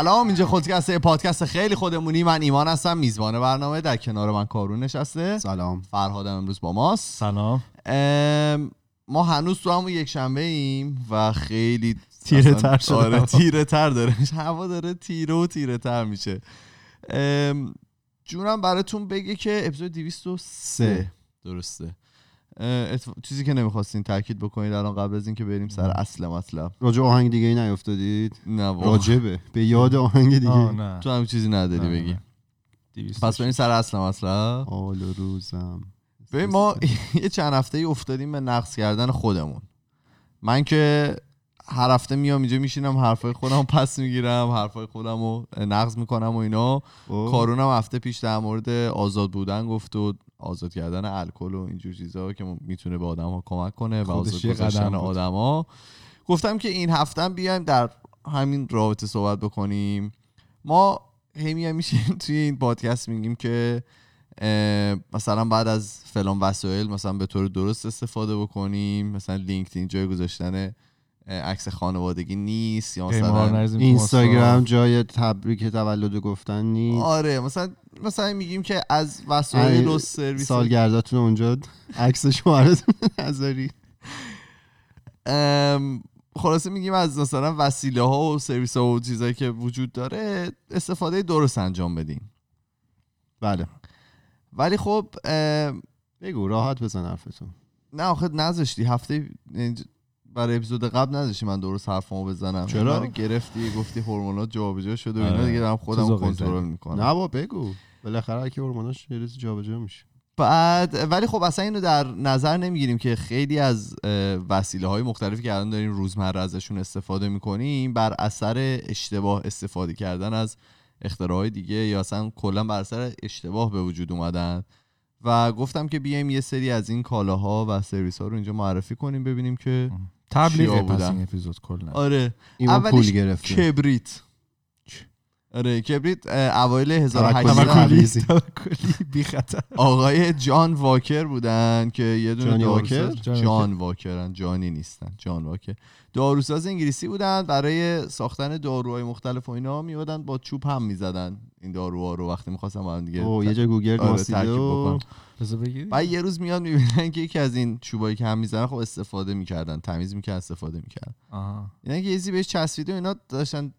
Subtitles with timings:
[0.00, 2.22] سلام اینجا خودکسته پادکست خیلی خودمونی.
[2.22, 5.38] من ایمان هستم میزبان برنامه در کنار من کارون نشسته.
[5.38, 5.82] سلام.
[5.82, 7.18] فرهادم امروز با ماست.
[7.18, 7.62] سلام.
[7.86, 8.70] ام،
[9.08, 12.94] ما هنوز تو همون یک شنبه ایم و خیلی تیره تر شده.
[12.94, 13.26] آره هوا.
[13.26, 14.20] تیره تر داره.
[14.20, 16.40] میشه هوا داره تیره و تیره تر میشه.
[18.24, 21.12] جونم براتون بگه که اپیزود 203
[21.44, 21.96] درسته.
[23.22, 26.72] چیزی که نمی‌خواستین تاکید بکنید الان قبل از اینکه بریم سر اصل مطلب.
[26.80, 28.84] راجع آهنگ دیگه ای نیافتادید؟ نه.
[28.84, 29.38] راجبه.
[29.52, 31.00] به یاد آهنگ دیگه؟ آه نه.
[31.00, 32.16] تو هم چیزی نداری نه، بگی.
[33.22, 34.72] پس بریم سر اصل مطلب.
[34.72, 35.80] و روزم.
[36.32, 36.74] ببین ما
[37.22, 39.60] یه چند هفته ای افتادیم به نقص کردن خودمون.
[40.42, 41.16] من که
[41.66, 46.36] هر هفته میام اینجا میشینم حرفای خودم پس می‌گیرم حرفای خودم رو نقض می‌کنم و
[46.36, 46.82] اینا.
[47.08, 52.32] کارونم هفته پیش در مورد آزاد بودن گفت و آزاد کردن الکل و اینجور چیزا
[52.32, 54.94] که می‌تونه به آدم ها کمک کنه و آزاد بود.
[54.94, 55.66] آدما
[56.26, 57.90] گفتم که این هفته بیایم در
[58.26, 60.12] همین رابطه صحبت بکنیم.
[60.64, 61.00] ما
[61.34, 63.82] هی میایم میشیم توی این پادکست میگیم که
[65.12, 69.06] مثلا بعد از فلان وسایل مثلا به طور درست استفاده بکنیم.
[69.06, 70.74] مثلا لینکدین جای گذاشتن
[71.26, 74.64] عکس خانوادگی نیست یا مثلا اینستاگرام.
[74.64, 77.04] جای تبریک تولد گفتن نیست.
[77.04, 77.70] آره مثلا
[78.02, 81.56] مثلا میگیم که از وسایل و سرویس سالگرداتون اونجا
[81.96, 83.70] عکس شوهرتون نذاری.
[85.26, 86.02] ام،
[86.36, 91.22] خلاصه میگیم از مثلا وسیله ها و سرویس ها و چیزایی که وجود داره استفاده
[91.22, 92.20] درست انجام بدین.
[93.40, 93.66] بله.
[94.52, 95.06] ولی خب
[96.20, 97.48] بگو راحت بزن حرفتون.
[97.92, 99.28] نه آخه نذاشتی هفته
[100.34, 105.20] برای اپیزود قبل نذاشتی من درست حرفمو بزنم چرا؟ رو گرفتی گفتی هورمونات جابجا شده
[105.20, 105.46] و اینا آره.
[105.46, 106.64] دیگه دارم خودم کنترل.
[106.64, 107.72] می‌کنم نه با بگو
[108.04, 110.04] بالاخره کی هورموناش یه روز جابجا میشه
[110.36, 113.96] بعد ولی خب اصلا اینو در نظر نمی‌گیریم که خیلی از
[114.48, 120.34] وسیله های مختلفی که الان داریم روزمره ازشون استفاده می‌کنیم بر اثر اشتباه استفاده کردن
[120.34, 120.56] از
[121.02, 124.62] اختراعهای دیگه یا اصلا کلا بر اثر اشتباه به وجود اومدن
[125.24, 128.96] و گفتم که بیایم یه سری از این کالاها و سرویس ها رو اینجا معرفی
[128.96, 129.90] کنیم ببینیم که
[130.30, 132.34] تبلیغ پس بودن؟ این اپیزود کلا آره.
[133.12, 133.54] گرفته.
[133.54, 134.20] کبریت.
[135.54, 137.34] آره کبریت اوایل توکلی.
[137.44, 138.40] 1800 توکلی.
[138.40, 139.60] توکلی بی خطر.
[139.76, 145.74] آقای جان واکر بودن که یه دونه واکر؟ جان واکرن جانی نیستن جان واکر.
[146.12, 151.72] داروساز انگلیسی بودن برای ساختن داروهای مختلف و اینا میادن با چوب هم می‌زدن این
[151.72, 154.98] داروها رو وقتی می‌خواستم با هم دیگه او یه جا گوگل آره،
[155.92, 159.34] و یه روز میاد می‌بینن که یکی از این چوبایی که هم می‌زنن خب استفاده
[159.34, 161.14] می‌کردن تمیز می‌کردن استفاده می‌کردن.
[161.30, 161.70] آها.
[161.82, 163.72] اینا که یزی بهش چسبیده و اینا داشتن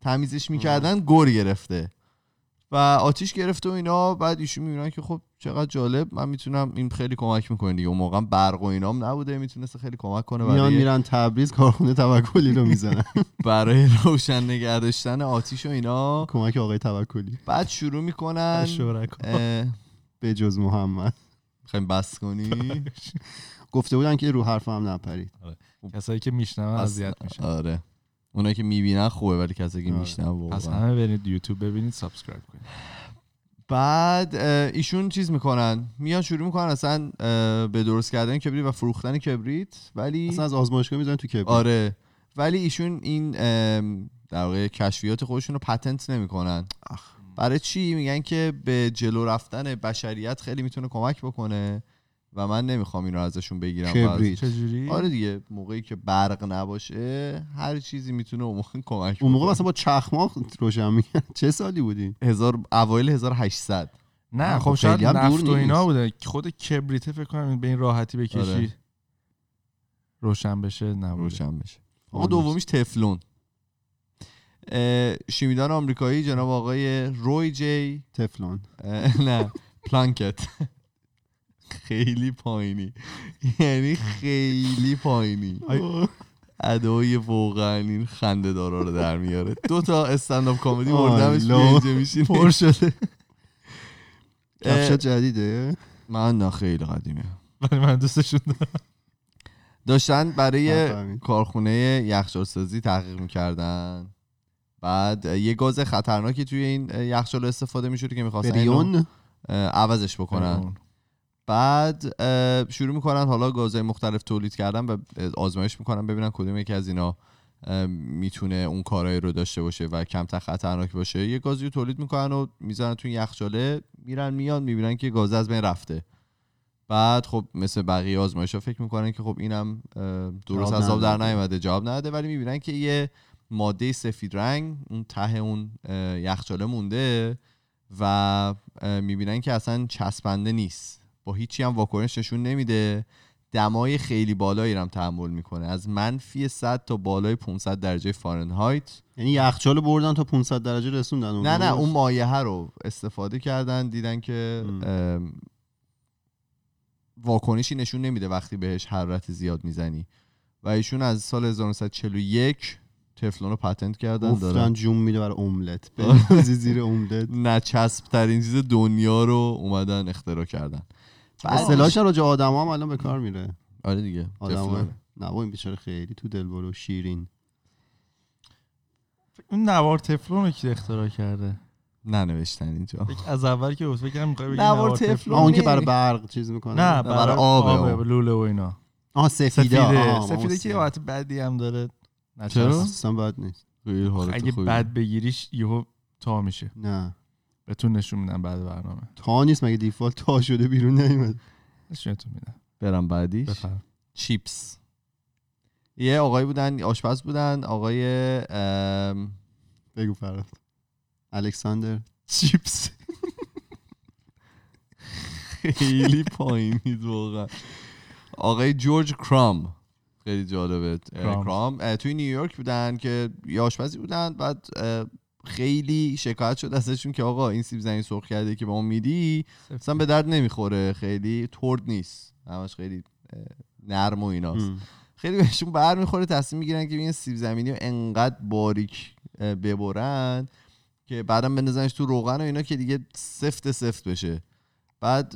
[0.00, 1.90] تمیزش می‌کردن گور گرفته.
[2.70, 4.14] و آتیش گرفته و اینا.
[4.14, 6.14] بعد ایشون می‌بینن که خب چقدر جالب.
[6.14, 7.88] من می‌تونم این خیلی کمک می‌کنه دیگه.
[7.88, 9.38] اون موقع برق و اینام نبوده.
[9.38, 13.04] می‌تونست خیلی کمک کنه میان برای, میرن تبریز کارخونه توکلی رو می‌زنن.
[13.44, 16.26] برای روشن نگه داشتن آتیش و اینا.
[16.26, 17.38] کمک آقای توکلی.
[17.46, 18.66] بعد شروع می‌کنن
[20.20, 21.14] به جز محمد.
[21.62, 22.50] می‌خوایم بس کنی؟
[23.72, 25.30] گفته بودن که رو حرف هم نپرید
[25.94, 27.42] کسایی که میشنون اذیت میشن.
[27.42, 27.82] آره.
[28.38, 30.00] اونایی که می‌بینن خوبه ولی کسی که آره.
[30.00, 32.64] میشنن پس همه برید یوتیوب ببینید subscribe کنید.
[33.68, 34.34] بعد
[34.74, 35.86] ایشون چیز می‌کنن.
[35.98, 37.10] میان شروع می‌کنن اصلا
[37.66, 41.48] به درست کردن کبریت و فروختن کبریت ولی اصلا از آزمایشگاه می‌زنن تو کبریت.
[41.48, 41.96] آره.
[42.36, 43.30] ولی ایشون این
[44.28, 46.64] در واقع کشفیات خودشون رو patent نمی‌کنن.
[47.36, 51.82] برای چی؟ میگن که به جلو رفتن بشریت خیلی می‌تونه کمک بکنه.
[52.32, 54.38] و من نمی‌خوام این رو ازشون بگیرم کبریت.
[54.38, 59.50] چجوری؟ آره دیگه موقعی که برق نباشه هر چیزی می‌تونه اون موقع کمک اون موقع.
[59.50, 63.90] مثلا با چخماق روشن میگن چه سالی بودی؟ هزار اوایل 1800
[64.32, 65.84] نه خب خب شاید نفت و اینا.
[65.84, 66.12] بوده.
[66.24, 68.38] خود کبریته فکر کنم به این راحتی بکشی.
[68.38, 68.74] آره.
[70.20, 71.22] روشن بشه نبوده.
[71.22, 71.78] روشن بشه.
[72.12, 73.20] آقا دومیش تفلون.
[75.30, 78.02] شیمیدان آمریکایی جناب آقای روی جی.
[78.14, 78.60] تفلون.
[79.18, 79.50] نه
[79.84, 80.48] پلانکت.
[81.88, 82.92] خیلی پایینی.
[83.58, 85.60] یعنی خیلی پایینی.
[86.60, 89.54] ادای واقعا این خنده دارا رو در میاره.
[89.68, 91.60] دو تا استنداپ کمدی بردمش آلا.
[91.60, 92.24] اینجا میشینه.
[92.24, 92.92] پر شده.
[94.64, 95.76] کفشت جدیده؟
[96.08, 97.24] من نه خیلی قدیمه.
[97.60, 98.72] ولی من دوستشون دارم.
[99.86, 101.18] داشتن برای.
[101.18, 104.06] کارخونه یخچال سازی تحقیق می‌کردن.
[104.80, 109.06] بعد یه گاز خطرناکی توی این یخچال استفاده می‌شده که می‌خواستن بریون؟
[109.48, 110.76] عوضش بکنن.
[111.48, 112.22] بعد
[112.72, 114.96] شروع می‌کنن حالا گازهای مختلف تولید کردن و
[115.36, 117.16] آزمایش می‌کنن ببینن کدوم یکی از اینا
[117.96, 121.26] می‌تونه اون کارایی رو داشته باشه و کمتر خطرناک باشه.
[121.26, 125.48] یه گازی رو تولید می‌کنن و می‌زنن تو یخچاله میرن میان می‌بینن که گاز از
[125.48, 126.04] بین رفته.
[126.88, 129.82] بعد خب مثل بقیه آزمایش ها فکر می‌کنن که خب اینم
[130.46, 131.16] درست از آب در.
[131.16, 133.10] نیومده جواب نده ولی می‌بینن که یه
[133.50, 135.70] ماده سفید رنگ اون ته اون
[136.18, 137.38] یخچاله مونده
[138.00, 141.07] و می‌بینن که اصلا چسبنده نیست.
[141.28, 143.04] با هیچی هم واکنش نشون نمیده.
[143.52, 145.66] دمای خیلی بالایی هم تحمل می‌کنه.
[145.66, 149.02] از منفی 100 تا بالای 500 درجه فارنهایت.
[149.16, 153.88] یعنی یخچال بردن تا 500 درجه رسوندن اون نه نه؟ اون مایه رو استفاده کردن
[153.88, 154.64] دیدن که
[157.24, 160.06] واکنشی نشون نمیده وقتی بهش حرارت زیاد می‌زنی.
[160.62, 162.78] و ایشون از سال 1941
[163.16, 164.72] تفلون رو پتنت کردن دارن.
[164.72, 165.90] جون میده برای املت.
[166.42, 167.30] زیر املت.
[167.30, 170.82] نچسب ترین چیز دنیا رو اومدن اختراع کردن.
[171.44, 173.56] اصطلاحش راجع آدم هم الان به کار میره.
[173.84, 177.28] آره دیگه آدم نه این بیچاره خیلی تو دل برو شیرین.
[179.50, 181.60] اون نوار تفلون رو کی اختراع کرده؟
[182.04, 183.06] ننوشتن اینجا.
[183.26, 185.36] از اول که بود فکر کنم می‌خوای بگی نوار تفلون.
[185.36, 186.74] آه، اون که برای برق چیز می‌کنه.
[186.74, 188.08] نه برای اون.
[188.08, 188.76] لوله و اینا.
[189.14, 189.50] آها سفیده.
[189.62, 190.20] سفیده.
[190.20, 191.88] سفیده که حالت بدی هم داره.
[192.48, 193.66] چرا؟ اصلا بد نیست.
[194.32, 194.52] اگه.
[194.52, 195.84] بد بگیریش یهو
[196.20, 196.70] تا میشه.
[196.76, 197.14] نه.
[197.68, 199.02] بهتون نشون میدم بعد برنامه.
[199.16, 201.40] تا نیست مگه دیفالت تا شده بیرون نیومد؟
[201.90, 202.54] نشونتون میدم.
[202.80, 203.48] برم بعدیش.
[203.48, 203.82] بفرم.
[204.14, 204.78] چیپس.
[205.96, 208.04] یه آقایی بودن آشپز بودن آقای
[208.50, 209.32] ام،
[209.96, 210.46] بگو فراد.
[211.32, 212.00] الکساندر.
[212.26, 212.90] چیپس.
[215.74, 217.46] خیلی پایینید واقعا.
[218.36, 219.74] آقای جورج کرام.
[220.24, 220.98] خیلی جالبه.
[221.12, 221.44] کرام.
[221.44, 221.96] کرام.
[221.96, 224.66] توی نیویورک بودن که یه آشپزی بودن بعد
[225.44, 229.44] خیلی شکایت شد ازشون که آقا این سیب زمینی سرخ کرده که به ما میدی
[229.70, 232.34] اصلا به درد نمی‌خوره خیلی ترد نیست.
[232.46, 233.02] همش خیلی
[233.86, 234.68] نرم و ایناست.
[234.68, 234.80] ام.
[235.16, 240.48] خیلی بهشون بر می‌خوره تصمیم می‌گیرن که این سیب زمینی رو انقدر باریک ببرن
[241.06, 244.42] که بعدم بندازنش تو روغن و اینا که دیگه سفت سفت بشه.
[245.00, 245.34] بعد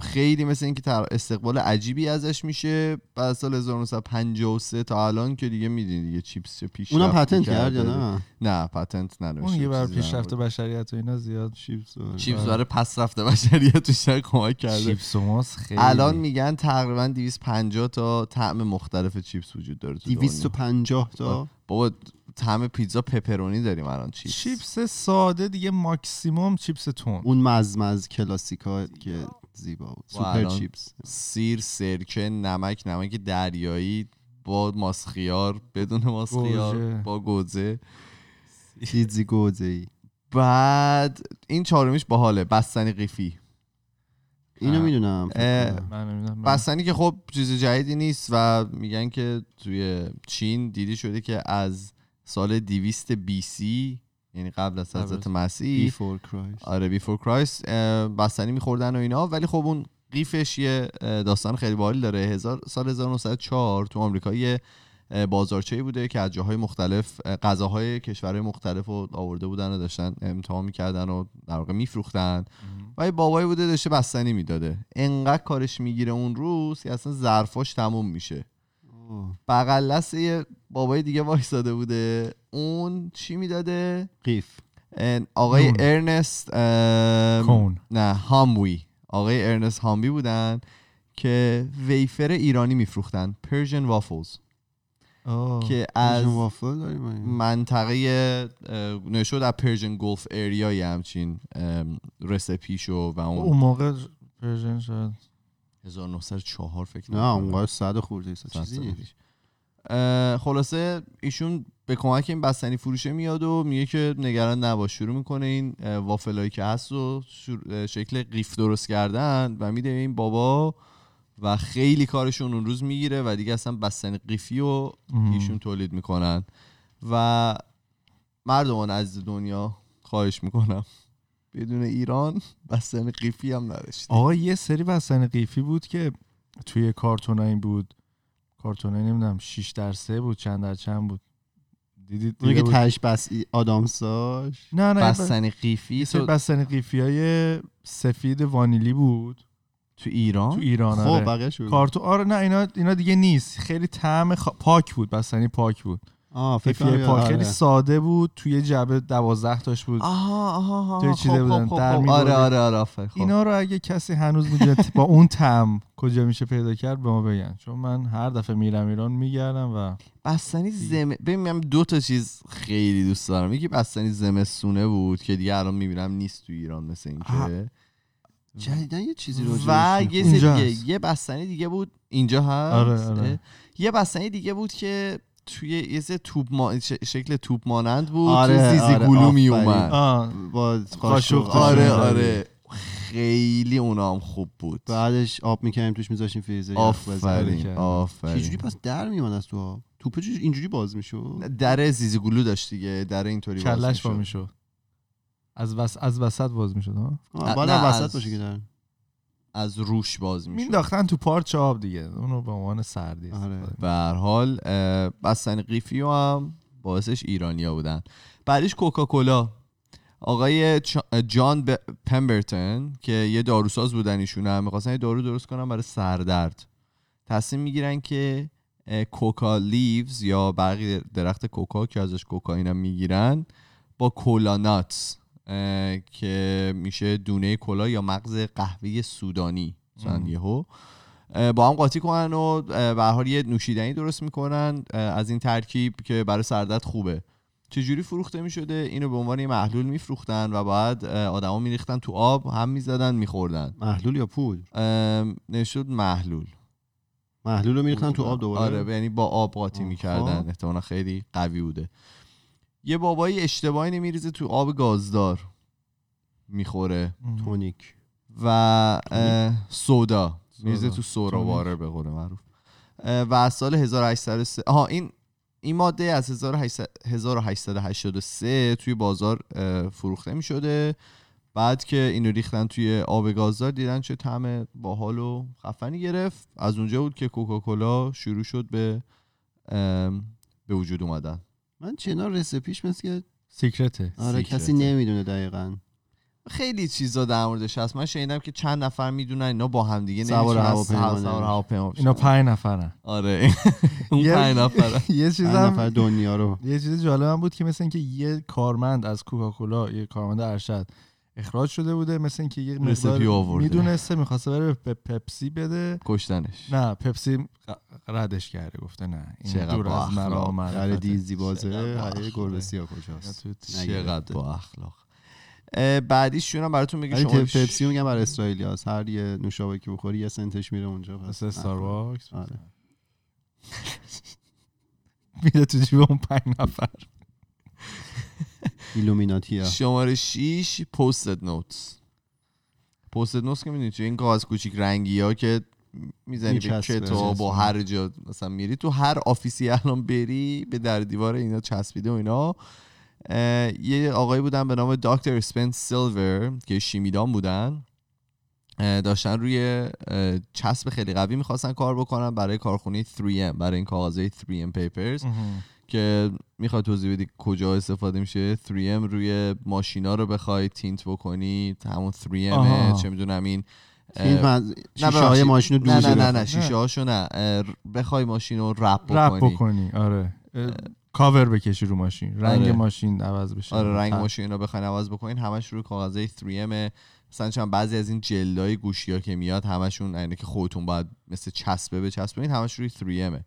[0.00, 2.96] خیلی مثل اینکه تر- استقبال عجیبی ازش میشه.
[3.14, 7.44] بعد از سال 1953 تا الان که دیگه می‌دونی دیگه چیپس چه پیش اونم پتنت
[7.44, 11.96] کرد یا نه؟ نه پتنت نداشت اون یه بر پیشرفت بشریت و اینا زیاد چیپس
[11.96, 14.84] و- چیپس برای پس رفته بشریت بیشتر کمک کرده.
[14.84, 15.80] چیپس و ماس خیلی.
[15.80, 20.20] الان میگن تقریبا 250 تا طعم مختلف چیپس وجود داره تو دنیا.
[20.20, 21.90] 250 تا؟ بابا
[22.36, 27.20] طعم پیتزا پپرونی داریم الان چیپس چیپس ساده دیگه ماکسیموم چیپس تون.
[27.24, 30.04] اون مزمز کلاسیکا که زیبا بود.
[30.04, 30.94] و سوپر چیپس.
[31.04, 34.08] سیر سرکه نمک نمک دریایی
[34.44, 37.02] با ماسخیار بدون ماسخیار.
[37.02, 37.78] با گوجه.
[38.86, 39.86] چیزی گوزه ای
[40.30, 42.44] بعد این چهارمیش باحاله.
[42.44, 43.38] بستنی قیفی.
[44.60, 44.82] اینو.
[44.82, 45.28] می‌دونم.
[46.44, 51.92] بستنی که خب چیز جدیدی نیست و میگن که توی چین دیدی شده که از
[52.24, 54.00] سال 200 بی سی
[54.34, 55.84] یعنی قبل از حضرت مسیح.
[55.84, 57.66] بیفور کرایست آره بیفور کرایست
[58.18, 59.26] بستنی میخوردن و اینا.
[59.26, 62.18] ولی خب اون قیفش یه داستان خیلی باحالی داره.
[62.18, 64.60] هزار سال 1904 تو آمریکا یه
[65.30, 70.14] بازارچه‌ای بوده که از جاهای مختلف اه، غذاهای کشورهای مختلف رو آورده بودن و داشتن
[70.22, 72.44] امتحان می‌کردن و در واقع میفروختن.
[72.98, 74.78] و یه بابایی بوده داشته بستنی می‌داده.
[74.96, 78.44] انقدر کارش می‌گیره اون روز که اصلا ظرفاش تموم میشه.
[79.48, 82.34] بغل دست یه بابای دیگه وایساده بوده.
[82.50, 84.46] اون چی می‌داده؟ قیف.
[85.34, 85.76] آقای نون.
[85.78, 86.50] ارنست
[87.46, 90.60] cone نه هاموی آقای ارنست هاموی بودن
[91.16, 93.36] که ویفر ایرانی میفروختن.
[93.42, 94.38] Persian waffles
[95.68, 96.24] که از
[97.26, 98.48] منطقه
[99.10, 101.40] نشد از Persian Gulf area ای همچین
[102.20, 103.92] recipe شو و اون اون موقع
[104.42, 105.33] Persian شاید.
[105.86, 107.18] 1904 فکر نه.
[107.18, 108.94] اونقدر صد خورده چیزی
[110.38, 115.46] خلاصه ایشون به کمک این بستنی فروشه میاد و میگه که نگران نباش شروع می‌کنه
[115.46, 117.22] این وافلایی که هست و
[117.88, 120.74] شکل قیف درست کردن و میده این بابا
[121.38, 124.92] و خیلی کارشون اون روز می‌گیره و دیگه اصلا بستنی قیفی و
[125.32, 126.44] ایشون تولید می‌کنن.
[127.10, 127.54] و
[128.46, 130.84] مردمان عزیز دنیا خواهش می‌کنم.
[131.54, 134.16] بدون ایران بستنی قیفی هم نداشتیم.
[134.16, 136.12] آقا یه سری بستنی قیفی بود که
[136.66, 137.94] توی کارتون این بود.
[138.62, 141.20] کارتون نمی‌دونم 6 در 3 بود چند در چند بود.
[142.08, 147.60] دیدید دیده که بود؟ تهش بس آدامساش؟ نه نه بستنی قیفی تو, بستنی قیفی های
[147.84, 149.44] سفید وانیلی بود.
[149.96, 151.50] تو ایران؟ تو ایران خب آره.
[151.50, 153.58] کارتون آره نه اینا اینا دیگه نیست.
[153.58, 154.48] خیلی طعم خ...
[154.48, 156.00] پاک بود بستنی پاک بود.
[156.36, 157.24] آه فکر کنم پاک آره.
[157.28, 161.66] خیلی ساده بود توی جعبه 12 تاش بود آها آها آها توی خب، چیده بودن،
[161.66, 162.00] خب، در خب.
[162.00, 162.30] می‌بردی.
[162.30, 162.84] آره آره آره.
[162.84, 163.10] خب.
[163.14, 167.22] اینا رو اگه کسی هنوز می‌دونه با اون طعم کجا میشه پیدا کرد به ما
[167.22, 172.00] بگن چون من هر دفعه میرم ایران میگردم و بستنی زم ببین من دو تا
[172.00, 176.84] چیز خیلی دوست دارم یکی بستنی زمستونه بود که دیگه الان می‌بینم نیست تو ایران
[176.84, 177.10] مثل.
[177.10, 177.70] اینکه
[178.56, 180.88] جدیدن یه چیزی رو و یه دیگه.
[180.88, 183.40] یه بستنی دیگه بود اینجا هست آره، آره.
[183.78, 186.78] یه بستنی دیگه بود که توی یه توپ ما...
[186.80, 188.28] ش- شکل توپ مانند بود.
[188.28, 189.34] آره، تو زیزی آره، گلو آفرین.
[189.34, 191.92] می اومد با قاشق آره.
[191.92, 192.46] آره.
[192.70, 194.80] خیلی اونا هم خوب بود.
[194.86, 196.74] بعدش آب می‌کنیم توش میذاشیم فریزر.
[196.74, 197.58] آفرین کردم.
[197.58, 202.42] چجوری آفرین پس در میومد از تو آب؟ توپ اینجوری باز می‌شد؟ در زیزی گلو
[202.42, 204.38] داشت دیگه در اینطوری باز کلش با می‌شد.
[204.38, 204.50] می‌شد
[205.56, 205.96] از وس...
[206.00, 208.60] از وسط باز می‌شد ها؟ باید نه، وسط از- باشه که در.
[209.54, 210.62] از روش باز می‌شد.
[210.62, 212.00] مینداختن تو پارچ آب دیگه.
[212.00, 213.62] اونو به عنوان سردی آره.
[213.80, 214.60] به هر حال
[215.68, 218.02] قیفی هم باعثش ایرانیا بودن.
[218.46, 219.48] بعدش کوکاکولا.
[220.20, 220.80] آقای
[221.26, 225.82] جان ب- پمبرتون که یه داروساز بودن ایشون هم می‌خواستن یه دارو درست کنن برای
[225.82, 226.66] سردرد.
[227.26, 228.50] تصمیم می‌گیرن که
[229.10, 233.46] کوکا لیوز یا برقی درخت کوکا که ازش کوکائین هم می‌گیرن
[233.98, 235.23] با کولانات اه،
[236.10, 239.76] که میشه دونه کلا یا مغز قهوه سودانی.
[239.96, 240.22] مثلا.
[240.26, 240.62] یهو.
[241.54, 242.62] با هم قاطی کنن و
[242.94, 244.84] به حال یه نوشیدنی درست می‌کنن.
[244.92, 247.22] از این ترکیب که برای سردرد خوبه.
[247.70, 252.46] چجوری فروخته می‌شده؟ اینو به عنوان یه محلول میفروختن و بعد آدما میریختن تو آب
[252.46, 253.74] هم می‌زدن میخوردن.
[253.80, 254.62] محلول یا پول؟
[255.48, 256.46] نشد محلول.
[257.44, 259.84] محلول رو میریختن تو آب دوباره؟ آره یعنی با آب قاطی.
[259.84, 260.44] می‌کردن.
[260.48, 261.88] احتمالا خیلی قوی بوده.
[262.84, 265.40] یه بابایی اشتباهی نمیریزه تو آب گازدار
[266.48, 267.14] می‌خوره.
[267.44, 267.94] تونیک.
[268.42, 269.00] و
[269.68, 270.40] سودا.
[270.62, 270.90] میریزه.
[270.90, 271.46] تو سورا تونیک.
[271.46, 272.38] واره به قول معروف.
[273.04, 275.12] و از سال 1803 آها این
[275.60, 279.40] این ماده از 1800 1883 توی بازار
[279.92, 280.94] فروخته می شده
[281.54, 286.48] بعد که اینو ریختن توی آب گازدار دیدن چه طعم باحال و خفنی گرفت.
[286.56, 289.02] از اونجا بود که کوکاکولا شروع شد به
[290.66, 291.40] به وجود اومدن.
[291.84, 294.56] من چنا رسپیش مثل که سیکرته آره سیکرته.
[294.56, 295.76] کسی نمی‌دونه دقیقا.
[296.50, 297.96] خیلی چیزا در موردش هست.
[297.96, 301.28] من شنیدم که چند نفر می‌دونن اینا با هم دیگه سوار هواپیما سوار نمی‌شن.
[301.44, 301.92] هواپیما.
[301.96, 302.92] اینا پنج نفرن.
[303.02, 303.50] آره.
[304.10, 306.58] اون یه- پنج نفر یه چیزم نفر دنیا رو.
[306.64, 310.86] یه چیز جالب هم بود که مثل اینکه یه کارمند از کوکاکولا یه کارمند ارشد
[311.36, 313.58] اخراج شده بوده مثل اینکه یه مقدار.
[313.58, 315.98] می‌دونسته می‌خواسته بره به پپسی بده.
[316.04, 316.72] کشتنش.
[316.72, 317.48] نه پپسی
[318.08, 320.96] ردش کرده گفته نه این چقدر دور با از مرا معرفته.
[320.96, 321.96] دیزی بازه.
[321.96, 322.30] باخته.
[322.30, 323.46] گربسی کجاست؟
[323.86, 324.94] چقدر با اخلاق
[325.76, 329.90] اه، بعدیش هم براتون میگه؟ شما پپسی میگم برای اسرائیلی هست هر یه نوشابه که
[329.90, 331.18] بخوری یه سنتش میره اونجا.
[331.18, 332.58] پس مثل استارباکس آره.
[335.42, 336.88] میره تو جیب اون پنج نفر.
[338.94, 341.96] ایلومیناتی شماره 6 پوستد نوتس.
[343.12, 345.60] Post-it notes که می‌دونی چه این کاغذ کوچیک رنگی ها که
[346.26, 347.00] می‌زنی به.
[347.00, 347.50] کتاب میچسبه.
[347.50, 352.10] هر جا مثلا میری تو هر office ی الان بری به در دیوار اینا چسبیده
[352.10, 352.54] و اینا.
[353.80, 357.84] یه آقایی بودن به نام دکتر اسپنس سیلور که شیمیدان بودن.
[358.78, 359.88] داشتن روی
[360.52, 365.24] چسب خیلی قوی می‌خواستن کار بکنن برای کارخونه 3M برای این کاغذهای 3M papers
[365.86, 372.12] که می‌خوای توضیح بدی کجا استفاده میشه؟ 3M روی ماشینا رو بخوای tint بکنی؟ همون
[372.12, 372.92] 3M آها.
[373.02, 373.64] چه می‌دونم این
[374.94, 375.42] شیشه های.
[375.42, 377.28] ماشین رو نه نه نه شیشه هاشو نه
[377.94, 378.24] بخوای.
[378.24, 379.50] ماشین رو رپ رپ بکنی.
[379.50, 380.34] بکنی آره.
[381.12, 382.40] کاور بکشی رو ماشین.
[382.40, 382.72] رنگ آره.
[382.72, 383.76] ماشین عوض بشه.
[383.76, 385.38] آره رنگ ماشین رو بخواین عوض بکنین.
[385.38, 386.92] همش روی کاغذهای 3M
[387.32, 391.06] مثلا چند بعضی از این جلدای گوشی ها که میاد همشون اینه که خودتون باید
[391.28, 393.40] مثل چسبه بچسبونید همش روی 3M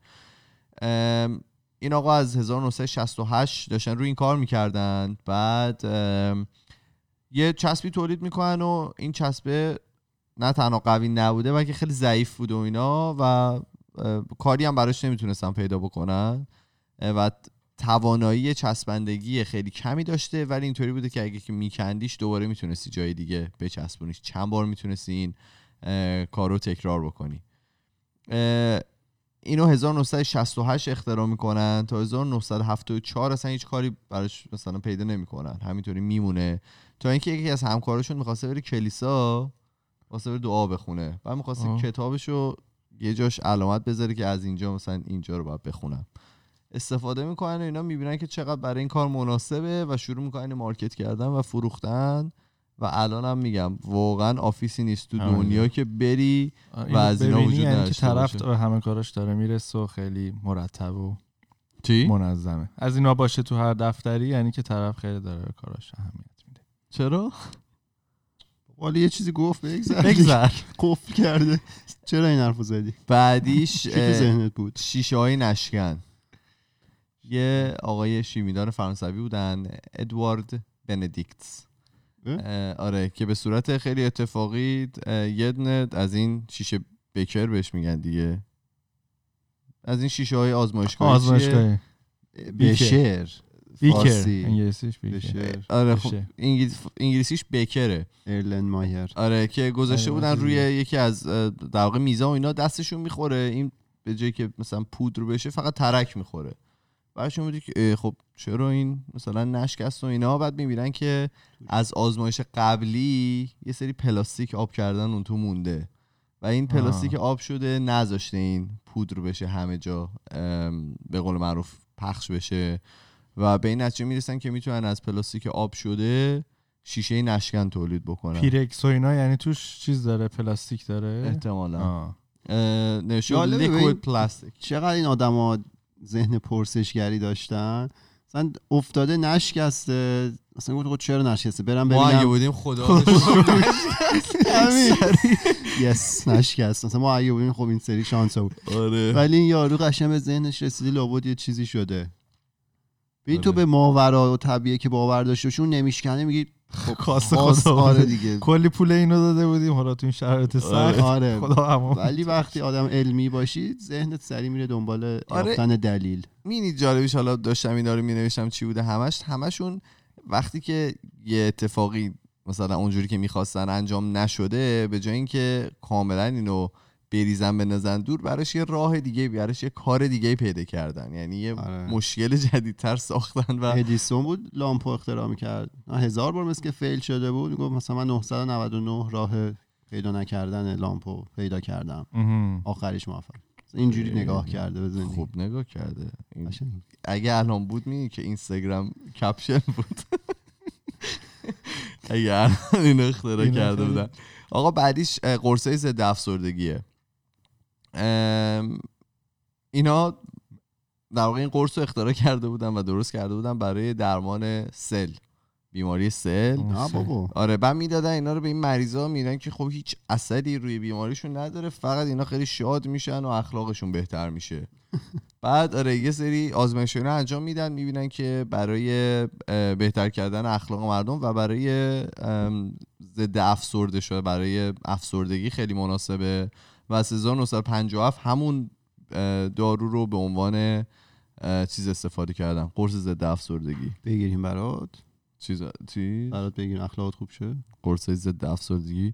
[0.82, 1.42] ام،
[1.80, 5.18] این آقا از 1968 داشتن روی این کار می‌کردن.
[5.26, 5.82] بعد
[7.32, 9.80] یه چسبی تولید می‌کنن و این چسبه
[10.38, 13.60] نه تنها قوی نبوده بلکه خیلی ضعیف بود و اینا و
[14.40, 16.48] کاری هم براش نمی‌تونستن پیدا بکنن.
[17.02, 17.32] و
[17.78, 23.14] توانایی چسبندگی خیلی کمی داشته ولی اینطوری بوده که اگه که میکندیش دوباره می‌تونستی جای
[23.14, 24.22] دیگه بچسبونیش.
[24.22, 25.34] چند بار می‌تونستی این
[26.26, 27.44] کار تکرار بکنی.
[29.48, 35.60] اینو 1968 اختراع می‌کنن تا 1974 اصلا هیچ کاری براش مثلا پیدا نمی‌کنن.
[35.64, 36.62] همینطوری میمونه.
[37.00, 39.52] تا اینکه یکی از همکاراشون می‌خواسته بره کلیسا
[40.10, 41.20] واسه بره دعا بخونه.
[41.26, 41.68] و می‌خواسته.
[41.78, 42.56] کتابشو
[43.00, 46.06] یه جاش علامت بذاره که از اینجا مثلا اینجا رو باید بخونم.
[46.72, 50.96] استفاده می‌کنن و اینا می‌بینن که چقدر برای این کار مناسبه و شروع می‌کنن مارکت
[50.96, 52.32] کردن و فروختن.
[52.80, 55.18] و الان هم میگم واقعا آفیسی نیست تو.
[55.18, 58.58] دنیا که بری و از اینا وجود یعنی که طرف باشه.
[58.58, 61.16] همه کاراش داره می‌رسه و خیلی مرتب و
[61.84, 62.70] چی؟ منظمه.
[62.78, 66.62] از اینا باشه تو هر دفتری یعنی که طرف خیلی داره به کاراش اهمیت میده.
[66.90, 67.32] چرا؟
[68.78, 71.60] والا یه چیزی گفت بگذر بگذر قفل کرده.
[72.06, 76.04] چرا این حرفو زدی؟ بعدیش چی تو اه، ذهنت بود؟ شیشه های نشکن.
[77.24, 81.67] یه آقای شیمیدان فرانسوی بودن ادوارد بندیکتس.
[82.78, 84.88] آره که به صورت خیلی اتفاقی
[85.36, 86.80] یه دونه از این شیشه
[87.16, 88.40] بکر بهش میگن دیگه.
[89.84, 91.78] از این شیشه های آزمایشگاهی آزمایشگاهی.
[92.60, 93.30] بشر
[93.80, 94.24] بیکر.
[94.28, 95.18] انگلیسیش بیکر.
[95.18, 96.14] بشر آره خب.
[96.38, 96.78] انگلیس...
[96.98, 98.06] انگلیسیش بکره.
[98.28, 99.12] ارلن مایر.
[99.16, 103.52] آره که گذاشته آره، بودن روی یکی از در واقع میزا و اینا دستشون می‌خوره.
[103.54, 103.72] این
[104.04, 106.52] به جایی که مثلا پودر بشه فقط ترک می‌خوره.
[107.16, 111.30] بعدشون بودی که خب چرا این مثلا نشکست و اینا بعد می‌بینن که
[111.68, 115.90] از آزمایش قبلی یه سری پلاستیک آب کردن اون تو مونده
[116.42, 116.70] و این آه.
[116.70, 120.10] پلاستیک آب شده نذاشته این پودر بشه همه جا
[121.10, 122.82] به قول معروف پخش بشه
[123.38, 126.46] و به این نتیجه می‌رسن که می‌تونن از پلاستیک آب شده
[126.84, 132.14] شیشه نشکن تولید بکنن پیرکس و اینا یعنی توش چیز داره پلاستیک داره احتمالا.
[133.02, 134.02] نشون لیکوید.
[134.02, 135.58] پلاستیک چقدر این آدما
[136.06, 137.88] ذهن پرسشگری داشتن
[138.30, 140.32] مثلا افتاده نشکسته.
[140.56, 142.30] مثلا گفت خب چرا نشکسته؟ برم ما اگه ببینم.
[142.32, 143.04] بودیم خدا
[145.82, 146.86] یس نشکست.
[146.86, 148.56] مثلا ما اگه بودیم خب این سری شانس بود.
[148.76, 149.14] آره.
[149.14, 152.12] ولی این یارو قشنگ به ذهنش رسیده لابد یه چیزی شده.
[153.26, 153.56] ببین تو آره.
[153.56, 156.46] به ماورا و طبیعه که باور داشته باشی اون نمیشکنه میگی
[156.98, 158.06] خاص، خدا آره.
[158.06, 158.38] دیگه.
[158.38, 159.74] کلی پول اینو داده بودیم.
[159.74, 161.00] حالا تو این شرایط سخت.
[161.00, 161.40] آره.
[161.40, 165.48] خدا ولی وقتی آدم علمی باشی ذهنت سری میره دنبال آره.
[165.48, 166.28] یافتن دلیل.
[166.46, 169.22] مینی جالبیش حالا داشتم اینا رو مینوشتم چی بوده همش.
[169.24, 169.82] همشون
[170.30, 170.96] وقتی که
[171.26, 172.14] یه اتفاقی
[172.46, 176.68] مثلا اونجوری که می‌خواستن انجام نشده به جای اینکه کاملا اینو
[177.12, 181.14] بریزن بندازن دور براش یه راه دیگه براش یه کار دیگه پیدا کردن.
[181.14, 181.88] یعنی یه آره.
[181.88, 185.70] مشکل جدیدتر ساختن و ادیسون بود لامپو اختراع می‌کرد.
[185.92, 189.32] هزار بار مثل که فیل شده بود گفت مثلا من 999 راه
[189.90, 192.06] پیدا نکردن لامپو پیدا کردم.
[192.14, 192.62] مهم.
[192.66, 193.36] آخریش موفق.
[193.74, 194.16] اینجوری اه.
[194.16, 195.16] نگاه کرده به زندگی.
[195.16, 196.12] خوب نگاه کرده.
[196.36, 196.50] این.
[197.06, 198.92] اگه الان بود می که اینستاگرام
[199.22, 200.00] کپشن بود.
[202.10, 204.08] اگه الان اینو اختراع کرده بودن.
[204.52, 206.84] آقا بعدیش قرصه ضد افسردگیه
[209.72, 210.18] اینا
[211.16, 215.12] در واقع این قرص رو اختراع کرده بودن و درست کرده بودن برای درمان سل
[215.72, 216.56] بیماری سل.
[216.94, 217.30] بابا.
[217.36, 221.38] آره بعد می‌دادن اینا رو به این مریضا میدن که خب هیچ اثری روی بیماریشون
[221.38, 224.68] نداره فقط اینا خیلی شاد میشن و اخلاقشون بهتر میشه.
[225.42, 229.28] بعد آره یه سری آزمایش رو انجام میدن می‌بینن که برای
[229.76, 231.70] بهتر کردن اخلاق مردم و برای
[233.16, 236.52] ضد افسرده شده برای افسردگی خیلی مناسبه.
[236.90, 238.70] و از 1957 همون
[239.56, 240.86] دارو رو به عنوان
[241.70, 243.92] چیز استفاده کردن قرص ضد افسردگی.
[244.06, 244.90] بگیریم برات.
[245.40, 246.82] چیز چی؟ برات بگیریم.
[246.82, 247.56] اخلاقت خوب شه.
[247.84, 249.14] قرص ضد افسردگی.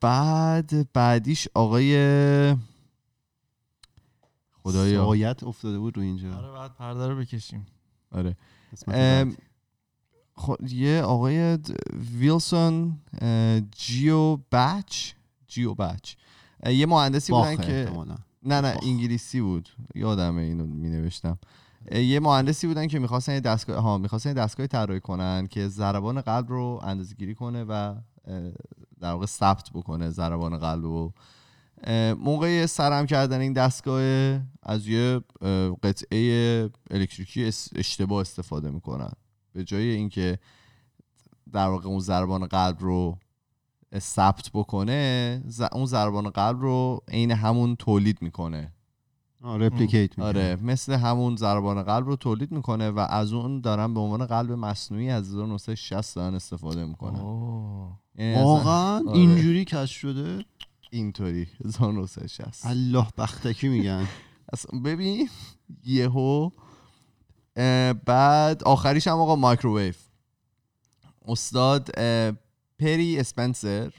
[0.00, 1.96] بعد بعدیش آقای
[4.52, 5.04] خدایا.
[5.04, 6.36] سایت افتاده بود رو اینجا.
[6.38, 7.66] آره بعد پرده رو بکشیم.
[8.10, 8.36] آره.
[10.38, 11.76] خب یه آقای د-
[12.18, 12.98] ویلسون
[13.76, 15.12] جیو بچ
[15.48, 16.14] جیو بچ.
[16.14, 16.25] اه،
[16.70, 18.16] یه مهندسی بودن که احتمالاً.
[18.42, 18.84] نه نه باخ.
[18.84, 21.38] انگلیسی بود یادمه اینو می نوشتم
[21.92, 26.20] یه مهندسی بودن که می‌خواستن یه دستگاه ها می‌خواستن یه دستگاهی طراحی کنن که ضربان
[26.20, 27.94] قلب رو اندازه گیری کنه و
[29.00, 31.12] در واقع ثبت بکنه ضربان قلب رو
[32.18, 34.02] موقع سرم کردن این دستگاه
[34.62, 35.20] از یه
[35.82, 37.44] قطعه الکتریکی
[37.76, 39.12] اشتباه استفاده می‌کنن
[39.52, 40.38] به جای اینکه
[41.52, 43.18] در واقع اون ضربان قلب رو
[43.98, 48.72] ثبت بکنه ز- اون ضربان قلب رو عین همون تولید می‌کنه.
[49.44, 50.24] رپلیکیت می‌کنه.
[50.26, 54.52] آره مثل همون ضربان قلب رو تولید می‌کنه و از اون دارن به عنوان قلب
[54.52, 57.20] مصنوعی از 1960 دارن استفاده می‌کنن.
[57.20, 57.92] اوه.
[58.18, 59.18] یعنی واقعا؟ آره.
[59.18, 60.44] اینجوری کشف شده؟
[60.90, 64.06] اینطوری 1960 الله بختکی میگن.
[64.52, 65.28] اصلا ببین
[65.84, 66.50] یهو
[68.06, 69.94] بعد آخریش هم آقا مایکروویو.
[71.28, 71.90] استاد
[72.78, 73.92] پری اسپنسر.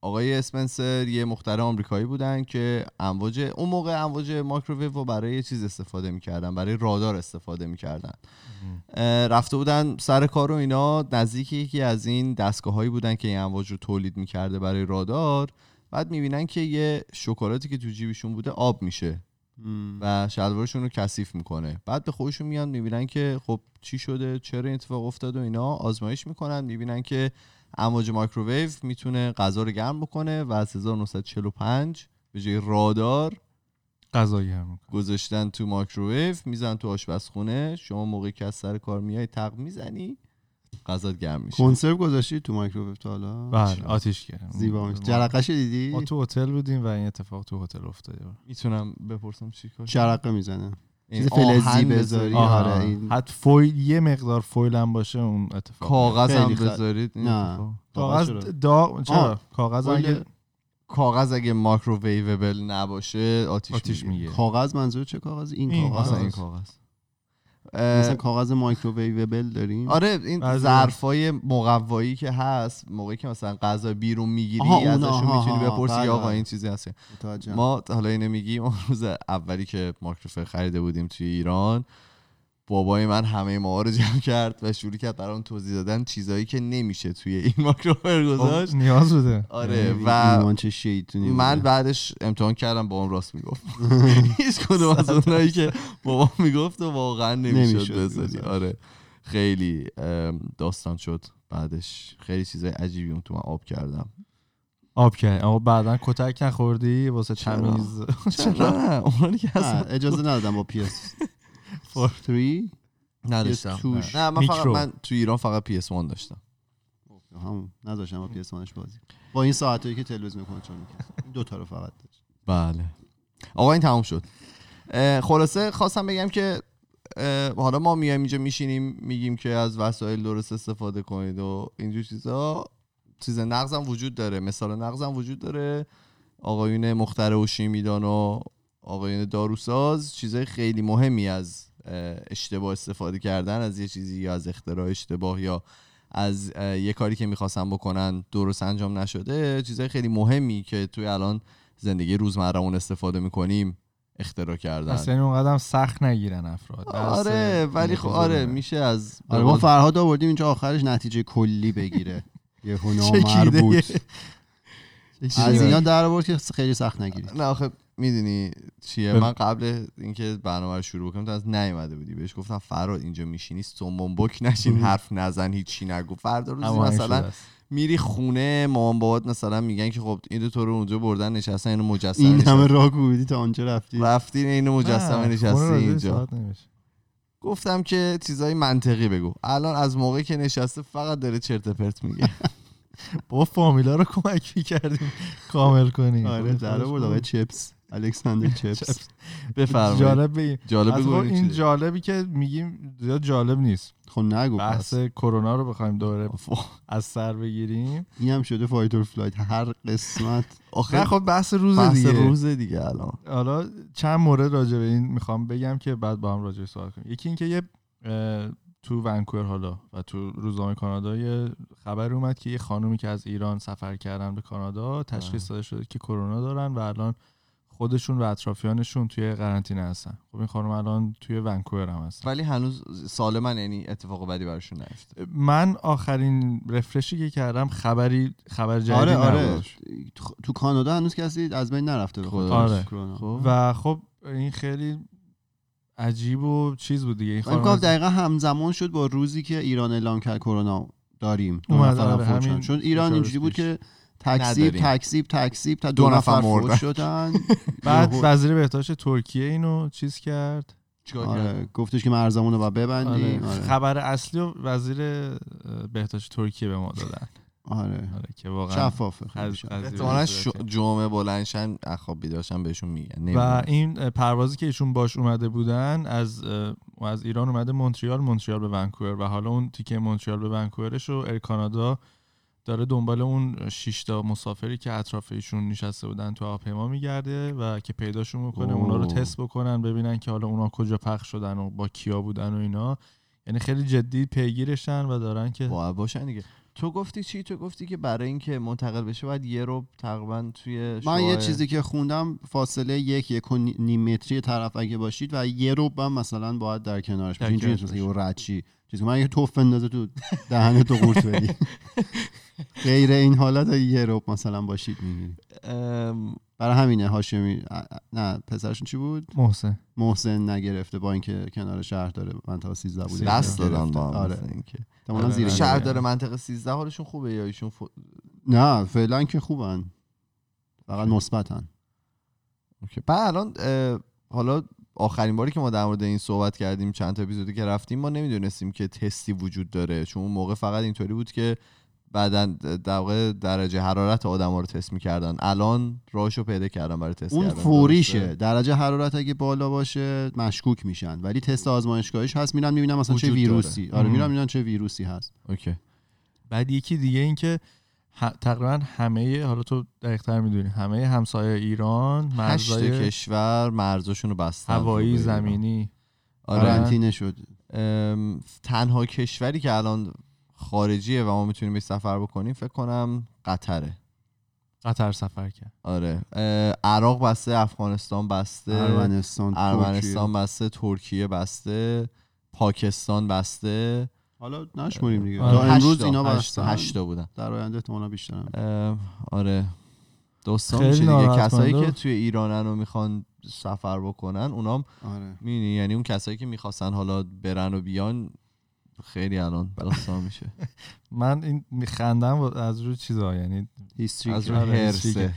[0.00, 5.42] آقای اسپنسر یه مخترع آمریکایی بودن که امواج اون موقع امواج مایکروویو رو برای یه
[5.42, 8.12] چیز استفاده می‌کردن برای رادار استفاده می‌کردن.
[9.26, 11.04] رفته بودن سر کار و اینا.
[11.12, 15.48] نزدیک یکی از این دستگاه هایی بودن که این امواج رو تولید می‌کرده برای رادار.
[15.90, 19.22] بعد می‌بینن که یه شکلاتی که تو جیبشون بوده آب میشه.
[20.00, 21.80] و شلوارشون رو کثیف می‌کنه.
[21.86, 25.74] بعد به خودشون میان می‌بینن که خب چی شده چرا این اتفاق افتاد و اینا.
[25.74, 27.32] آزمایش می‌کنن می‌بینن که
[27.78, 33.36] امواج مایکروویو می‌تونه غذا رو گرم بکنه و از 1945 به جای رادار
[34.14, 34.80] غذا گرم.
[34.92, 37.76] گذاشتن تو مایکروویو میزن تو آشپزخونه.
[37.76, 40.18] شما موقعی که از سر کار میای تق می‌زنی.
[40.86, 41.56] غذات گرم میشه.
[41.56, 44.50] کنسرو گذاشتی تو مایکروویو تا حالا؟ بله آتیش گرم.
[44.52, 45.02] زیبا میشه.
[45.02, 49.68] جرقش دیدی؟ ما تو هتل بودیم و این اتفاق تو هتل افتاده می‌تونم بپرسم چی
[49.68, 50.72] کار؟ جرقه می‌زنه.
[51.08, 52.34] این چیز فلزی بذاری.
[52.34, 57.58] آره، این- حتی فویل یه مقدار فویل هم باشه اون اتفاق کاغذ هم بذارید نه.
[57.94, 60.24] کاغذ چرا؟ دا چرا؟ کاغذ اگه
[60.88, 64.24] کاغذ اگه microwaveable نباشه آتیش, آتیش می‌گیره.
[64.24, 66.12] میگه کاغذ منظور چه کاغذ؟ این, این کاغذ.
[66.12, 66.68] این کاغذ.
[67.74, 74.28] مثلا کاغذ microwaveable داریم آره این ظرفای مقوایی که هست موقعی که مثلا غذا بیرون
[74.28, 76.34] می‌گیری ازشون می‌تونی بپرسی بله، آقا بله.
[76.34, 76.88] این چیزی هست.
[77.54, 81.84] ما حالا اینو میگیم اون روز اولی که مایکروفر خریده بودیم توی ایران
[82.66, 86.60] بابای من همه ما رو جمع کرد و شروع کرد برام توضیح دادن چیزایی که
[86.60, 87.72] نمیشه توی این
[88.26, 89.46] گذاشت خب، نیاز بوده.
[89.48, 91.60] آره خیلی و ایمان چه شیطونی من.
[91.60, 93.62] بعدش امتحان کردم با اون راست می‌گفت.
[94.42, 95.72] هیچ کدوم از اونایی که
[96.02, 98.38] بابا می‌گفت و واقعا نمی‌شد بذاری.
[98.38, 98.76] آره.
[99.22, 99.86] خیلی
[100.58, 102.16] داستان شد بعدش.
[102.18, 104.08] خیلی چیزای عجیبی اون تو من آب کردم.
[104.94, 108.00] آب کرد اما بعدا کتک نخوردی؟ واسه چرا؟ تمیز.
[109.56, 110.88] نه اجازه ندادم با فور.
[111.94, 112.62] 3
[113.28, 113.76] نداشتم.
[113.76, 114.14] توش.
[114.14, 114.30] نه.
[114.30, 114.66] من فقط.
[114.66, 116.36] من تو ایران فقط PS1 داشتم.
[117.34, 118.98] همون نذاشتم با PS 1 بازی.
[119.32, 122.22] با این ساعتایی که تلویزیون کنترل می‌کرد این دو تا رو فقط داشت.
[122.46, 122.84] بله.
[123.54, 124.22] آقا این تموم شد.
[125.20, 126.62] خلاصه خواستم بگم که
[127.56, 132.64] حالا ما میایم اینجا میشینیم میگیم که از وسایل درست استفاده کنید و اینجور چیزا.
[133.20, 134.40] چیز نقضم وجود داره.
[134.40, 135.86] مثال نقضم وجود داره.
[136.42, 138.40] آقایون مخترع و شیمیدان و
[138.82, 141.66] آقایون داروساز چیزای خیلی مهمی از
[142.30, 145.62] اشتباه استفاده کردن از یه چیزی یا از اختراع اشتباه یا
[146.10, 151.40] از یه کاری که می‌خواستن بکنن درست انجام نشده چیزای خیلی مهمی که توی الان
[151.76, 153.78] زندگی روزمرهمون استفاده می‌کنیم
[154.18, 154.92] اختراع کردن.
[154.92, 156.88] اصلا این اونقدر سخت نگیرن افراد.
[156.88, 158.46] آره ولی خب آره.
[158.46, 162.24] میشه از آره ما فرهاد آوردیم اینجا آخرش نتیجه کلی بگیره.
[162.64, 162.78] یه.
[163.24, 163.84] مربوط
[165.20, 167.30] چیزی از اینا در آورد که خیلی سخت نگیرید.
[167.36, 168.50] نه آخه می‌دونی
[168.86, 172.14] چیه؟ من قبل اینکه برنامه رو شروع بکنم تو از نیومده بودی.
[172.14, 176.14] بهش گفتم فراد اینجا میشینی سنبون بک نشین حرف نزن هیچی نگو.
[176.14, 177.24] فردا روزی مثلا.
[177.70, 181.82] میری خونه مامان بابات مثلا میگن که خب این تو رو اونجا بردن نشستن اینو
[181.84, 182.66] مجسمه این همه.
[182.66, 186.28] راه کوبیدی تا آنجا رفتی؟ رفتین اینو مجسمه به اینجا.
[187.40, 189.32] گفتم که چیزای منطقی بگو.
[189.44, 192.30] الان از موقعی که نشسته فقط داره چرت پرت میگه.
[193.28, 195.12] با فامیلا رو کمک می‌کردیم
[195.52, 196.26] کامل کنیم.
[196.26, 197.72] آره در آورد آقای چپس.
[197.94, 199.08] الکساندر چپس.
[199.56, 199.98] بفرمایید.
[199.98, 201.48] جالب جالب این.
[201.48, 203.94] جالبی که میگیم زیاد جالب نیست.
[204.08, 206.28] خب نگو بحث کرونا رو بخوایم دوره.
[206.88, 208.06] از سر بگیریم.
[208.20, 209.40] این هم شده فایتر فلایت.
[209.40, 210.44] هر قسمت.
[210.92, 212.26] نه خب بحث روز بحث دیگه.
[212.26, 213.12] روز دیگه الان.
[213.28, 216.94] حالا چند مورد راجع به این می‌خوام بگم که بعد با هم راجع به صحبت
[216.94, 217.12] کنیم.
[217.12, 217.62] یکی اینکه یه
[218.82, 221.48] تو ونکوور حالا و تو روزنامه کانادا یه
[221.84, 225.84] خبر اومد که یه خانومی که از ایران سفر کردن به کانادا تشخیص داده شده
[225.90, 227.14] که کرونا دارن و الان
[227.76, 232.42] خودشون و اطرافیانشون توی قرنطینه هستن خب این خانم الان توی ونکوور هم هستن ولی
[232.42, 238.92] هنوز سالمن یعنی اتفاق بدی براشون نیفته من آخرین رفرشی که کردم خبری خبر جدیدی
[238.92, 239.62] آره آره.
[240.42, 242.82] تو کانادا هنوز کسی از بین نرفته به خاطر آره.
[242.82, 243.16] کرونا.
[243.16, 244.98] خب و خب این خیلی
[245.98, 249.92] عجیب و چیز بود دیگه این من خانم دقیقا همزمان شد با روزی که ایران
[249.92, 250.88] اعلام کرد کرونا
[251.20, 253.52] داریم اومد، آره، چون ایران اینجوری بود.
[253.52, 253.78] که
[254.24, 254.76] تکسیب.
[254.76, 256.76] تکسیب تکسیب تا دو دو, نفر فوت.
[256.76, 257.32] شدن
[257.84, 260.74] بعد وزیر بهداشت ترکیه اینو چیز کرد؟
[261.26, 263.52] آره گفتش که مرزمون رو باید ببندیم آره.
[263.52, 263.60] آره.
[263.60, 264.96] خبر اصلی و وزیر
[265.92, 267.28] بهداشت ترکیه به ما دادن
[267.64, 270.26] آره آره که واقعا شفافه احتمالاً
[270.66, 273.62] جمعه بلندشن اخواب بیداشن بهشون میگن و.
[273.66, 276.44] این پروازی که ایشون باش اومده بودن از
[277.00, 281.18] از ایران اومده مونتریال مونتریال به ونکوور و حالا اون تیکه مونتریال به ونکوورش رو
[281.18, 281.98] ار کانادا
[282.64, 287.80] داره دنبال اون 6 تا مسافری که اطراف ایشون نشسته بودن تو هواپیما میگرده و
[287.80, 288.72] که پیداشون اوه.
[288.72, 292.54] اونا رو تست بکنن ببینن که حالا اونا کجا پخش شدن و با کیا بودن
[292.54, 292.98] و اینا.
[293.46, 296.44] یعنی خیلی جدی پیگیرشن و دارن که باید باشن دیگه.
[296.74, 301.00] تو گفتی چی؟ تو گفتی که برای اینکه منتقل بشه باید یه رو تقریبا توی
[301.06, 305.30] من یه چیزی که خوندم فاصله یک یک و نی- نیم متری طرف اگه باشید
[305.32, 307.38] و یه رو هم مثلا باید در کنارش.
[307.38, 308.62] باشید اینجوری مثلا رچی
[308.94, 310.06] چیزی که من یه توف بندازه تو
[310.50, 311.54] دهن تو قورت بدی
[312.84, 315.36] غیر این حالت یه رو مثلا باشید می‌گیری
[316.58, 317.62] برای همینه هاشمی
[318.12, 323.24] نه پسرشون چی بود محسن محسن نگرفته با اینکه کنار شهر داره منطقه 13 بوده
[323.24, 323.90] دست دادن.
[323.90, 324.78] با آره اینکه.
[325.08, 325.30] آره.
[325.30, 325.78] زیر شهر.
[325.78, 327.70] داره منطقه 13 حالشون خوبه یا ایشون.
[328.46, 329.84] نه فعلا که خوبن
[330.86, 331.68] فقط مثبتن
[332.82, 333.00] اوکی.
[333.06, 333.54] بعد الان
[334.28, 334.62] حالا
[334.96, 338.08] آخرین باری که ما در مورد این صحبت کردیم چند تا اپیزودی که رفتیم ما
[338.10, 340.04] نمی‌دونستیم که تستی وجود داره.
[340.04, 341.56] چون اون موقع فقط اینطوری بود که
[342.12, 342.46] بعدا
[342.84, 345.36] در واقع درجه حرارت آدم رو تست می‌کردن.
[345.38, 347.62] الان راهشو پیدا کردن برای تست اون کردن.
[347.62, 348.18] فوریشه.
[348.18, 351.20] درسته؟ درجه حرارت اگه بالا باشه مشکوک میشن.
[351.20, 352.54] ولی تست آزمایشگاهیش هست.
[352.54, 353.98] میرن می‌بینن مثلا چه ویروسی داره.
[353.98, 354.08] آره.
[354.08, 355.32] میرن می‌بینن چه ویروسی هست.
[355.48, 355.74] اوکی.
[356.50, 357.83] بعد یکی دیگه این که ه-
[358.40, 360.68] تقریبا همه حالا تو دقیقتر می‌دونی.
[360.68, 365.90] همه همسایه ایران مرزای کشور مرزاشون رو بستن هوایی زمینی.
[366.44, 366.62] آره.
[366.62, 367.36] قرنطینه شد.
[368.62, 370.12] تنها کشوری که الان
[370.54, 373.92] خارجیه و ما می‌تونیم به سفر بکنیم فکر کنم قطره.
[374.84, 375.72] قطر سفر کرد.
[375.82, 376.22] آره.
[376.84, 380.32] عراق بسته افغانستان بسته ارمنستان ارمنستان.
[380.32, 382.08] بسته ترکیه بسته
[382.52, 384.08] پاکستان بسته.
[384.44, 385.42] حالا نشمریم دیگه.
[385.42, 385.68] آره.
[385.68, 386.68] تا امروز اینا بستن.
[386.68, 387.28] هشتا بودن.
[387.34, 388.48] در آینده احتمالاً بیشترم.
[388.54, 388.98] اه،
[389.32, 389.64] آره.
[390.44, 391.72] داستان خیلی میشه دیگه کسایی.
[391.72, 395.36] که توی ایرانن و می‌خوان سفر بکنن اونام آره.
[395.40, 398.30] می‌بینی یعنی اون کسایی که می‌خواستن حالا برن و بیان
[399.04, 400.46] خیلی الان داستان میشه.
[401.12, 405.34] من این میخندم از رو چیزا یعنی هیستری از رو آره، هرسه.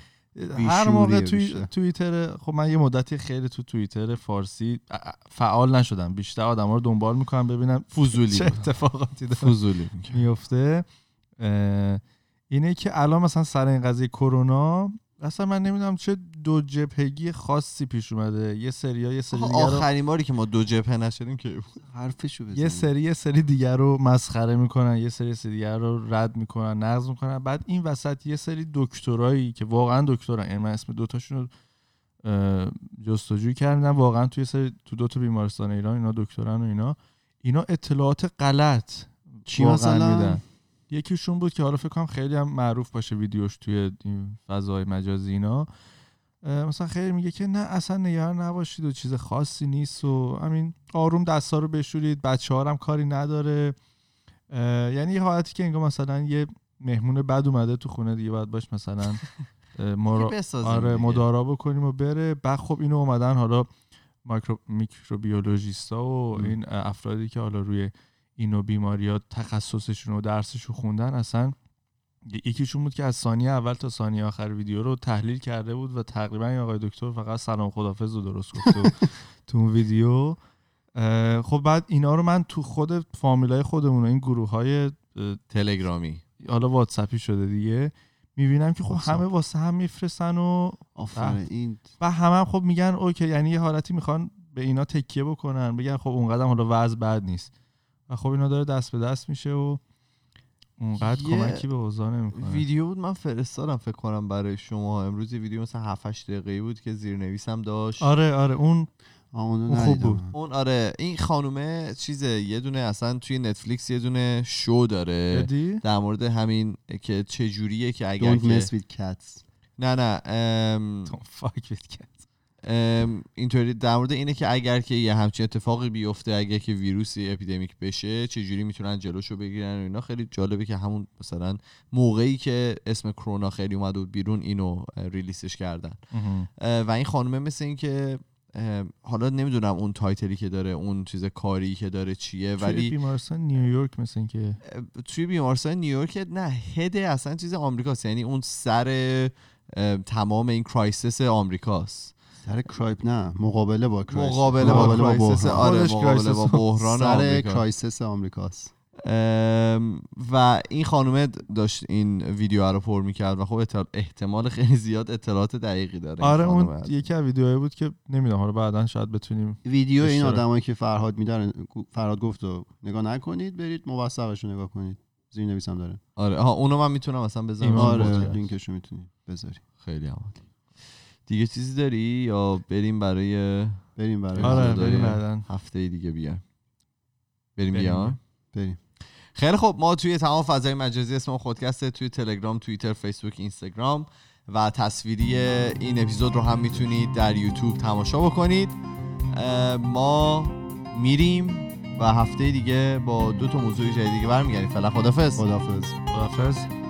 [0.57, 1.65] هر موقع توی.
[1.71, 4.79] توییتر خب من یه مدتی خیلی تو توییتر فارسی
[5.29, 8.45] فعال نشدم بیشتر آدم رو دنبال می‌کنم ببینم فضولی چه.
[8.45, 9.89] اتفاقاتی داره فضولی.
[10.13, 10.85] میفته
[12.49, 17.85] اینه که الان مثلا سر این قضیه کرونا اصلا من نمی‌دونم چه دو جبهگی خاصی
[17.85, 18.57] پیش اومده.
[18.57, 21.59] یه سری یه سری دیگر رو آخرین باری که ما دو جبهه نشدیم که
[21.93, 26.13] حرفشو بزن یه سری یه سری دیگر رو مسخره می‌کنن یه سری سری دیگر رو
[26.13, 27.39] رد می‌کنن نقض می‌کنن.
[27.39, 30.45] بعد این وسط یه سری دکترایی که واقعا دکترن.
[30.45, 31.47] یعنی من اسم دوتاشون رو
[33.05, 33.97] جستجو کردم.
[33.97, 36.95] واقعا توی سری تو دو تا بیمارستان ایران اینا دکترن و اینا.
[37.41, 38.91] اینا اطلاعات غلط
[39.45, 40.41] چی مثلا؟ میدن.
[40.91, 45.31] یکیشون بود که حالا فکر کنم خیلی هم معروف باشه ویدیوش توی این فضای مجازی
[45.31, 45.65] اینا
[46.43, 51.23] مثلا خیلی میگه که نه اصلا نگران نباشید و چیز خاصی نیست و همین آروم
[51.23, 53.73] دستا رو بشورید بچه ها هم کاری نداره
[54.93, 56.47] یعنی یه حالتی که انگار مثلا یه
[56.79, 59.15] مهمون بد اومده تو خونه دیگه باید باش مثلا.
[60.31, 60.97] بسازیم آره.
[60.97, 63.65] مدارا بکنیم و بره بعد خب اینو اومدن حالا
[64.25, 66.41] مایکرو میکروبیولوژیستا و.
[66.43, 67.89] این افرادی که حالا روی
[68.37, 71.51] اینو بیماریات تخصصشون و درسشون خوندن اصلا
[72.45, 76.03] یکیشون بود که از ثانیه اول تا ثانیه آخر ویدیو رو تحلیل کرده بود و
[76.03, 78.91] تقریبا این آقای دکتر فقط سلام خدافظ رو درست گفته
[79.47, 80.35] تو اون ویدیو.
[81.41, 84.91] خب بعد اینا رو من تو خود فامیلای خودمون و این گروه های
[85.49, 86.21] تلگرامی.
[86.49, 87.91] حالا واتسپی شده دیگه
[88.35, 89.11] می‌بینم که خب.
[89.11, 91.47] همه واسه هم میفرستن و آفرین.
[91.49, 95.75] این و همه هم خب میگن اوکی یعنی یه حالتی می‌خوان به اینا تکیه بکنن
[95.75, 97.61] بگن خب اونقدر حالا وضع بد نیست.
[98.09, 99.77] و خب اینا داره دست به دست میشه و
[100.79, 102.49] اونقدر کمکی به اوضاع نمی‌کنه.
[102.49, 105.03] ویدیو بود من فرستادم فکر کنم برای شما.
[105.03, 108.03] امروز یه ویدیو مثلا 7 8 دقیقه‌ای بود که زیرنویسم داشت.
[108.03, 108.87] آره آره اون
[109.31, 110.21] اون خوب بود.
[110.31, 115.43] اون آره این خانومه چیزه یه دونه اصلا توی نتفلیکس یه دونه شو داره.
[115.43, 119.41] بدی در مورد همین که چه جوریه که اگر Don't که mess with cats.
[119.79, 122.16] نه نه ام، فاک بیت کرد ام،
[123.33, 127.75] اینطوری در مورد اینه که اگر که یه همچین اتفاقی بیفته اگر که ویروسی epidemic
[127.81, 131.57] بشه چه جوری می‌تونن جلوشو بگیرن؟ و اینا خیلی جالبه که همون مثلا
[131.93, 135.91] موقعی که اسم کرونا خیلی اومده بود بیرون اینو release ش کردن.
[136.61, 138.19] و این خانومه مثل این که
[139.01, 142.89] حالا نمی‌دونم اون title ی که داره اون چیز کاری که داره چیه ولی ولی
[142.89, 144.55] بیمارستان نیویورک مثل که
[145.05, 148.05] توی بیمارستان نیویورک نه head اصلا چیز آمریکاست.
[148.05, 149.29] یعنی اون سر
[150.05, 152.16] تمام این crisis آمریکاست.
[152.47, 155.59] سر کرایپ نه مقابله با crisis مقابله با مقابله کرایسیس بحران.
[155.59, 156.45] آره مقابله با.
[156.45, 158.73] بحران سر crisis آمریکاست
[160.31, 163.61] و این خانومه داشت این ویدیو رو پر می‌کرد و خب
[163.93, 166.43] احتمال خیلی زیاد اطلاعات دقیقی داره آره.
[166.43, 170.23] اون یکی از ویدیوهایی بود که نمی‌دونم حالا بعدا شاید بتونیم ویدیو این.
[170.23, 171.53] آدمایی که فرهاد میدارن
[171.91, 174.97] فرهاد گفت و نگاه نکنید برید موثقش رو نگاه کنید
[175.29, 177.77] زیر نویسم داره آره آها اونو من می‌تونم مثلا بذارم.
[177.77, 178.31] آره پادکست.
[178.31, 180.41] لینکشو می‌تونید بذاری خیلی عمالی
[181.27, 183.65] دیگه چیزی داری؟ یا بریم برای
[183.97, 184.73] بریم برای آره.
[184.73, 186.43] بریم بعدا هفته دیگه بیایم
[187.57, 187.83] بریم بریم.
[187.83, 188.19] بیایم
[188.55, 188.77] بریم.
[189.33, 194.05] خیلی خب ما توی تمام فضای مجازی اسم خودکسته توی تلگرام توییتر فیسبوک اینستاگرام
[194.47, 198.69] و تصویری این اپیزود رو هم می‌تونید در یوتیوب تماشا بکنید.
[199.79, 200.41] ما
[201.01, 201.47] میریم
[201.99, 204.69] و هفته دیگه با دو تا موضوع جدید دیگه برمیگردیم.
[204.69, 205.39] فعلا خدافظ.
[205.39, 205.93] خدافظ.
[205.93, 206.86] خدافظ.